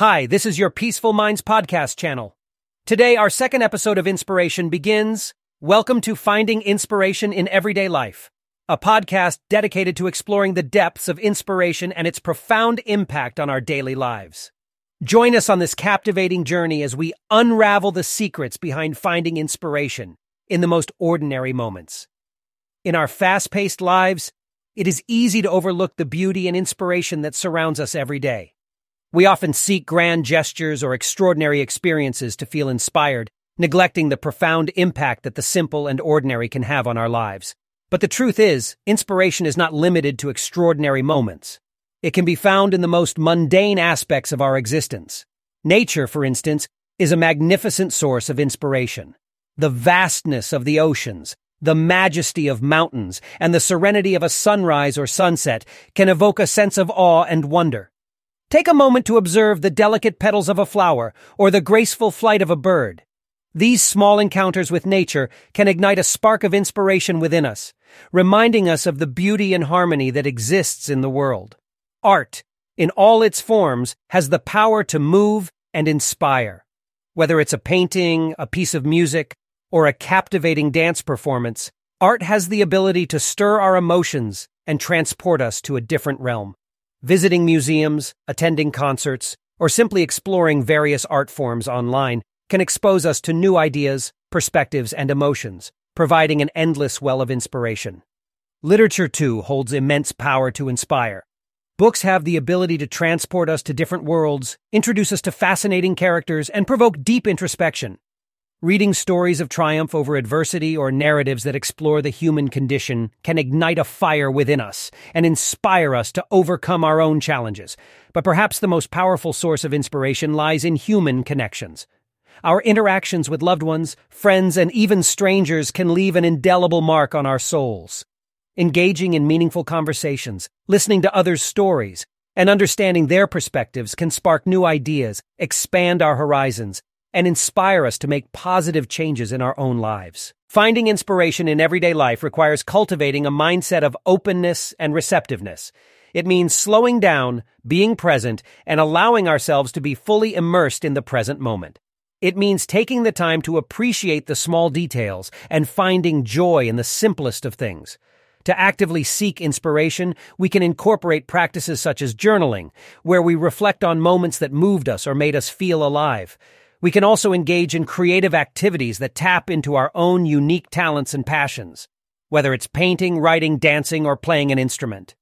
Hi, 0.00 0.24
this 0.24 0.46
is 0.46 0.58
your 0.58 0.70
Peaceful 0.70 1.12
Minds 1.12 1.42
podcast 1.42 1.96
channel. 1.96 2.34
Today, 2.86 3.16
our 3.16 3.28
second 3.28 3.60
episode 3.60 3.98
of 3.98 4.06
Inspiration 4.06 4.70
begins. 4.70 5.34
Welcome 5.60 6.00
to 6.00 6.16
Finding 6.16 6.62
Inspiration 6.62 7.34
in 7.34 7.46
Everyday 7.48 7.86
Life, 7.86 8.30
a 8.66 8.78
podcast 8.78 9.40
dedicated 9.50 9.98
to 9.98 10.06
exploring 10.06 10.54
the 10.54 10.62
depths 10.62 11.06
of 11.06 11.18
inspiration 11.18 11.92
and 11.92 12.06
its 12.06 12.18
profound 12.18 12.80
impact 12.86 13.38
on 13.38 13.50
our 13.50 13.60
daily 13.60 13.94
lives. 13.94 14.50
Join 15.04 15.36
us 15.36 15.50
on 15.50 15.58
this 15.58 15.74
captivating 15.74 16.44
journey 16.44 16.82
as 16.82 16.96
we 16.96 17.12
unravel 17.30 17.92
the 17.92 18.02
secrets 18.02 18.56
behind 18.56 18.96
finding 18.96 19.36
inspiration 19.36 20.16
in 20.48 20.62
the 20.62 20.66
most 20.66 20.90
ordinary 20.98 21.52
moments. 21.52 22.08
In 22.86 22.94
our 22.94 23.06
fast 23.06 23.50
paced 23.50 23.82
lives, 23.82 24.32
it 24.74 24.88
is 24.88 25.04
easy 25.08 25.42
to 25.42 25.50
overlook 25.50 25.96
the 25.98 26.06
beauty 26.06 26.48
and 26.48 26.56
inspiration 26.56 27.20
that 27.20 27.34
surrounds 27.34 27.78
us 27.78 27.94
every 27.94 28.18
day. 28.18 28.54
We 29.12 29.26
often 29.26 29.52
seek 29.52 29.86
grand 29.86 30.24
gestures 30.24 30.84
or 30.84 30.94
extraordinary 30.94 31.60
experiences 31.60 32.36
to 32.36 32.46
feel 32.46 32.68
inspired, 32.68 33.28
neglecting 33.58 34.08
the 34.08 34.16
profound 34.16 34.70
impact 34.76 35.24
that 35.24 35.34
the 35.34 35.42
simple 35.42 35.88
and 35.88 36.00
ordinary 36.00 36.48
can 36.48 36.62
have 36.62 36.86
on 36.86 36.96
our 36.96 37.08
lives. 37.08 37.56
But 37.90 38.02
the 38.02 38.06
truth 38.06 38.38
is, 38.38 38.76
inspiration 38.86 39.46
is 39.46 39.56
not 39.56 39.74
limited 39.74 40.16
to 40.20 40.28
extraordinary 40.28 41.02
moments. 41.02 41.58
It 42.04 42.12
can 42.12 42.24
be 42.24 42.36
found 42.36 42.72
in 42.72 42.82
the 42.82 42.86
most 42.86 43.18
mundane 43.18 43.80
aspects 43.80 44.30
of 44.30 44.40
our 44.40 44.56
existence. 44.56 45.26
Nature, 45.64 46.06
for 46.06 46.24
instance, 46.24 46.68
is 47.00 47.10
a 47.10 47.16
magnificent 47.16 47.92
source 47.92 48.30
of 48.30 48.38
inspiration. 48.38 49.16
The 49.56 49.70
vastness 49.70 50.52
of 50.52 50.64
the 50.64 50.78
oceans, 50.78 51.34
the 51.60 51.74
majesty 51.74 52.46
of 52.46 52.62
mountains, 52.62 53.20
and 53.40 53.52
the 53.52 53.58
serenity 53.58 54.14
of 54.14 54.22
a 54.22 54.28
sunrise 54.28 54.96
or 54.96 55.08
sunset 55.08 55.64
can 55.96 56.08
evoke 56.08 56.38
a 56.38 56.46
sense 56.46 56.78
of 56.78 56.90
awe 56.90 57.24
and 57.24 57.46
wonder. 57.46 57.89
Take 58.50 58.66
a 58.66 58.74
moment 58.74 59.06
to 59.06 59.16
observe 59.16 59.60
the 59.60 59.70
delicate 59.70 60.18
petals 60.18 60.48
of 60.48 60.58
a 60.58 60.66
flower 60.66 61.14
or 61.38 61.52
the 61.52 61.60
graceful 61.60 62.10
flight 62.10 62.42
of 62.42 62.50
a 62.50 62.56
bird. 62.56 63.04
These 63.54 63.80
small 63.80 64.18
encounters 64.18 64.72
with 64.72 64.84
nature 64.84 65.30
can 65.52 65.68
ignite 65.68 66.00
a 66.00 66.04
spark 66.04 66.42
of 66.42 66.52
inspiration 66.52 67.20
within 67.20 67.46
us, 67.46 67.72
reminding 68.10 68.68
us 68.68 68.86
of 68.86 68.98
the 68.98 69.06
beauty 69.06 69.54
and 69.54 69.64
harmony 69.64 70.10
that 70.10 70.26
exists 70.26 70.88
in 70.88 71.00
the 71.00 71.08
world. 71.08 71.58
Art, 72.02 72.42
in 72.76 72.90
all 72.90 73.22
its 73.22 73.40
forms, 73.40 73.94
has 74.08 74.30
the 74.30 74.40
power 74.40 74.82
to 74.82 74.98
move 74.98 75.52
and 75.72 75.86
inspire. 75.86 76.64
Whether 77.14 77.38
it's 77.38 77.52
a 77.52 77.58
painting, 77.58 78.34
a 78.36 78.48
piece 78.48 78.74
of 78.74 78.84
music, 78.84 79.36
or 79.70 79.86
a 79.86 79.92
captivating 79.92 80.72
dance 80.72 81.02
performance, 81.02 81.70
art 82.00 82.22
has 82.22 82.48
the 82.48 82.62
ability 82.62 83.06
to 83.06 83.20
stir 83.20 83.60
our 83.60 83.76
emotions 83.76 84.48
and 84.66 84.80
transport 84.80 85.40
us 85.40 85.62
to 85.62 85.76
a 85.76 85.80
different 85.80 86.18
realm. 86.18 86.56
Visiting 87.02 87.46
museums, 87.46 88.12
attending 88.28 88.70
concerts, 88.70 89.34
or 89.58 89.70
simply 89.70 90.02
exploring 90.02 90.62
various 90.62 91.06
art 91.06 91.30
forms 91.30 91.66
online 91.66 92.20
can 92.50 92.60
expose 92.60 93.06
us 93.06 93.22
to 93.22 93.32
new 93.32 93.56
ideas, 93.56 94.12
perspectives, 94.30 94.92
and 94.92 95.10
emotions, 95.10 95.72
providing 95.96 96.42
an 96.42 96.50
endless 96.54 97.00
well 97.00 97.22
of 97.22 97.30
inspiration. 97.30 98.02
Literature, 98.62 99.08
too, 99.08 99.40
holds 99.40 99.72
immense 99.72 100.12
power 100.12 100.50
to 100.50 100.68
inspire. 100.68 101.24
Books 101.78 102.02
have 102.02 102.24
the 102.24 102.36
ability 102.36 102.76
to 102.76 102.86
transport 102.86 103.48
us 103.48 103.62
to 103.62 103.72
different 103.72 104.04
worlds, 104.04 104.58
introduce 104.70 105.10
us 105.10 105.22
to 105.22 105.32
fascinating 105.32 105.94
characters, 105.94 106.50
and 106.50 106.66
provoke 106.66 107.02
deep 107.02 107.26
introspection. 107.26 107.96
Reading 108.62 108.92
stories 108.92 109.40
of 109.40 109.48
triumph 109.48 109.94
over 109.94 110.16
adversity 110.16 110.76
or 110.76 110.92
narratives 110.92 111.44
that 111.44 111.56
explore 111.56 112.02
the 112.02 112.10
human 112.10 112.48
condition 112.48 113.10
can 113.22 113.38
ignite 113.38 113.78
a 113.78 113.84
fire 113.84 114.30
within 114.30 114.60
us 114.60 114.90
and 115.14 115.24
inspire 115.24 115.94
us 115.94 116.12
to 116.12 116.26
overcome 116.30 116.84
our 116.84 117.00
own 117.00 117.20
challenges. 117.20 117.74
But 118.12 118.22
perhaps 118.22 118.58
the 118.60 118.68
most 118.68 118.90
powerful 118.90 119.32
source 119.32 119.64
of 119.64 119.72
inspiration 119.72 120.34
lies 120.34 120.62
in 120.62 120.76
human 120.76 121.24
connections. 121.24 121.86
Our 122.44 122.60
interactions 122.60 123.30
with 123.30 123.40
loved 123.40 123.62
ones, 123.62 123.96
friends, 124.10 124.58
and 124.58 124.70
even 124.72 125.02
strangers 125.02 125.70
can 125.70 125.94
leave 125.94 126.14
an 126.14 126.26
indelible 126.26 126.82
mark 126.82 127.14
on 127.14 127.24
our 127.24 127.38
souls. 127.38 128.04
Engaging 128.58 129.14
in 129.14 129.26
meaningful 129.26 129.64
conversations, 129.64 130.50
listening 130.68 131.00
to 131.00 131.14
others' 131.14 131.40
stories, 131.40 132.04
and 132.36 132.50
understanding 132.50 133.06
their 133.06 133.26
perspectives 133.26 133.94
can 133.94 134.10
spark 134.10 134.46
new 134.46 134.66
ideas, 134.66 135.22
expand 135.38 136.02
our 136.02 136.16
horizons, 136.16 136.82
and 137.12 137.26
inspire 137.26 137.86
us 137.86 137.98
to 137.98 138.08
make 138.08 138.32
positive 138.32 138.88
changes 138.88 139.32
in 139.32 139.42
our 139.42 139.58
own 139.58 139.78
lives. 139.78 140.34
Finding 140.48 140.88
inspiration 140.88 141.46
in 141.48 141.60
everyday 141.60 141.94
life 141.94 142.22
requires 142.22 142.62
cultivating 142.62 143.24
a 143.24 143.30
mindset 143.30 143.82
of 143.82 143.96
openness 144.04 144.74
and 144.78 144.92
receptiveness. 144.94 145.70
It 146.12 146.26
means 146.26 146.52
slowing 146.52 146.98
down, 146.98 147.44
being 147.66 147.94
present, 147.94 148.42
and 148.66 148.80
allowing 148.80 149.28
ourselves 149.28 149.70
to 149.72 149.80
be 149.80 149.94
fully 149.94 150.34
immersed 150.34 150.84
in 150.84 150.94
the 150.94 151.02
present 151.02 151.38
moment. 151.38 151.78
It 152.20 152.36
means 152.36 152.66
taking 152.66 153.02
the 153.04 153.12
time 153.12 153.40
to 153.42 153.56
appreciate 153.56 154.26
the 154.26 154.34
small 154.34 154.70
details 154.70 155.30
and 155.48 155.68
finding 155.68 156.24
joy 156.24 156.68
in 156.68 156.76
the 156.76 156.84
simplest 156.84 157.46
of 157.46 157.54
things. 157.54 157.96
To 158.44 158.58
actively 158.58 159.04
seek 159.04 159.40
inspiration, 159.40 160.14
we 160.36 160.48
can 160.48 160.62
incorporate 160.62 161.26
practices 161.26 161.80
such 161.80 162.02
as 162.02 162.14
journaling, 162.14 162.70
where 163.02 163.22
we 163.22 163.34
reflect 163.34 163.84
on 163.84 164.00
moments 164.00 164.38
that 164.38 164.52
moved 164.52 164.88
us 164.88 165.06
or 165.06 165.14
made 165.14 165.36
us 165.36 165.48
feel 165.48 165.86
alive. 165.86 166.36
We 166.82 166.90
can 166.90 167.04
also 167.04 167.34
engage 167.34 167.74
in 167.74 167.84
creative 167.84 168.34
activities 168.34 168.98
that 168.98 169.14
tap 169.14 169.50
into 169.50 169.74
our 169.74 169.90
own 169.94 170.24
unique 170.24 170.70
talents 170.70 171.12
and 171.12 171.26
passions, 171.26 171.88
whether 172.30 172.54
it's 172.54 172.66
painting, 172.66 173.18
writing, 173.18 173.58
dancing, 173.58 174.06
or 174.06 174.16
playing 174.16 174.50
an 174.50 174.58
instrument. 174.58 175.14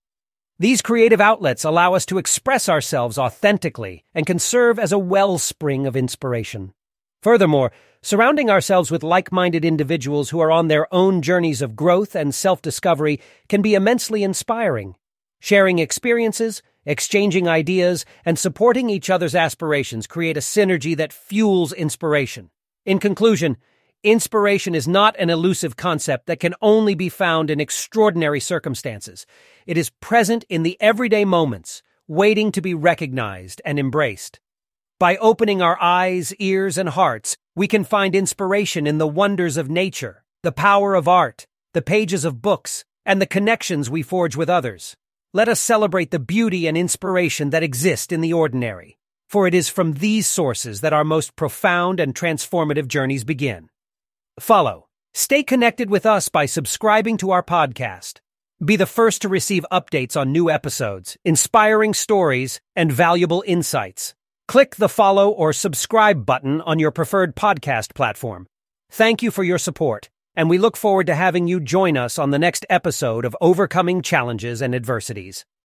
These 0.61 0.83
creative 0.83 1.21
outlets 1.21 1.65
allow 1.65 1.95
us 1.95 2.07
to 2.07 2.19
express 2.19 2.69
ourselves 2.69 3.19
authentically 3.19 4.05
and 4.15 4.27
can 4.27 4.39
serve 4.39 4.79
as 4.79 4.93
a 4.93 4.99
wellspring 4.99 5.87
of 5.87 5.97
inspiration. 5.97 6.75
Furthermore, 7.23 7.73
surrounding 8.03 8.51
ourselves 8.51 8.91
with 8.91 9.03
like-minded 9.03 9.65
individuals 9.65 10.31
who 10.31 10.39
are 10.39 10.53
on 10.53 10.69
their 10.69 10.93
own 10.95 11.23
journeys 11.23 11.61
of 11.61 11.75
growth 11.75 12.15
and 12.15 12.33
self-discovery 12.33 13.21
can 13.49 13.63
be 13.63 13.75
immensely 13.75 14.23
inspiring. 14.23 14.95
Sharing 15.41 15.81
experiences, 15.81 16.63
Exchanging 16.89 17.47
ideas 17.47 18.07
and 18.25 18.39
supporting 18.39 18.89
each 18.89 19.11
other's 19.11 19.35
aspirations 19.35 20.07
create 20.07 20.39
a 20.39 20.41
synergy 20.41 20.97
that 20.97 21.13
fuels 21.13 21.71
inspiration. 21.75 22.49
In 22.87 22.99
conclusion, 22.99 23.59
inspiration 24.03 24.75
is 24.75 24.89
not 24.89 25.15
an 25.19 25.29
elusive 25.29 25.77
concept 25.77 26.25
that 26.25 26.41
can 26.41 26.55
only 26.63 26.95
be 26.95 27.11
found 27.11 27.51
in 27.51 27.61
extraordinary 27.61 28.41
circumstances. 28.41 29.27
It 29.67 29.77
is 29.77 29.91
present 30.01 30.47
in 30.49 30.63
the 30.63 30.79
everyday 30.81 31.27
moments, 31.27 31.83
waiting 32.07 32.51
to 32.53 32.63
be 32.63 32.73
recognized 32.73 33.61
and 33.67 33.79
embraced. 33.79 34.41
By 34.99 35.19
opening 35.19 35.61
our 35.61 35.77
eyes, 35.83 36.35
ears, 36.37 36.79
and 36.79 36.89
hearts, 36.89 37.37
we 37.55 37.69
can 37.69 37.85
find 37.85 38.15
inspiration 38.15 38.87
in 38.87 38.97
the 38.97 39.07
wonders 39.07 39.59
of 39.59 39.69
nature, 39.69 40.25
the 40.43 40.53
power 40.53 40.95
of 40.95 41.07
art, 41.07 41.47
the 41.75 41.83
pages 41.83 42.25
of 42.25 42.41
books, 42.41 42.87
and 43.05 43.21
the 43.21 43.27
connections 43.27 43.91
we 43.91 44.01
forge 44.01 44.37
with 44.37 44.49
others. 44.49 44.97
Let 45.35 45.51
us 45.51 45.61
celebrate 45.61 46.11
the 46.11 46.19
beauty 46.19 46.67
and 46.67 46.75
inspiration 46.75 47.51
that 47.51 47.63
exist 47.63 48.13
in 48.13 48.23
the 48.23 48.33
ordinary, 48.33 48.97
for 49.29 49.47
it 49.47 49.55
is 49.55 49.69
from 49.69 49.93
these 49.93 50.27
sources 50.27 50.81
that 50.81 50.95
our 50.95 51.05
most 51.05 51.37
profound 51.37 52.01
and 52.01 52.15
transformative 52.15 52.89
journeys 52.89 53.25
begin. 53.25 53.69
Follow. 54.41 54.89
Stay 55.13 55.43
connected 55.43 55.91
with 55.91 56.07
us 56.07 56.31
by 56.31 56.47
subscribing 56.47 57.19
to 57.19 57.31
our 57.31 57.43
podcast. 57.43 58.21
Be 58.65 58.77
the 58.77 58.87
first 58.87 59.21
to 59.21 59.29
receive 59.29 59.67
updates 59.71 60.19
on 60.19 60.33
new 60.33 60.49
episodes, 60.49 61.19
inspiring 61.27 61.93
stories, 61.93 62.63
and 62.75 62.91
valuable 62.91 63.45
insights. 63.47 64.15
Click 64.47 64.77
the 64.77 64.89
follow 64.89 65.29
or 65.29 65.53
subscribe 65.53 66.25
button 66.25 66.63
on 66.63 66.79
your 66.79 66.91
preferred 66.91 67.37
podcast 67.37 67.95
platform. 67.95 68.47
Thank 68.91 69.23
you 69.23 69.31
for 69.31 69.45
your 69.45 69.59
support 69.59 70.09
and 70.39 70.49
we 70.49 70.57
look 70.57 70.77
forward 70.77 71.09
to 71.09 71.17
having 71.17 71.49
you 71.49 71.59
join 71.59 71.97
us 71.97 72.17
on 72.17 72.31
the 72.31 72.39
next 72.39 72.65
episode 72.71 73.25
of 73.25 73.37
Overcoming 73.41 74.03
Challenges 74.03 74.63
and 74.63 74.73
Adversities. 74.73 75.45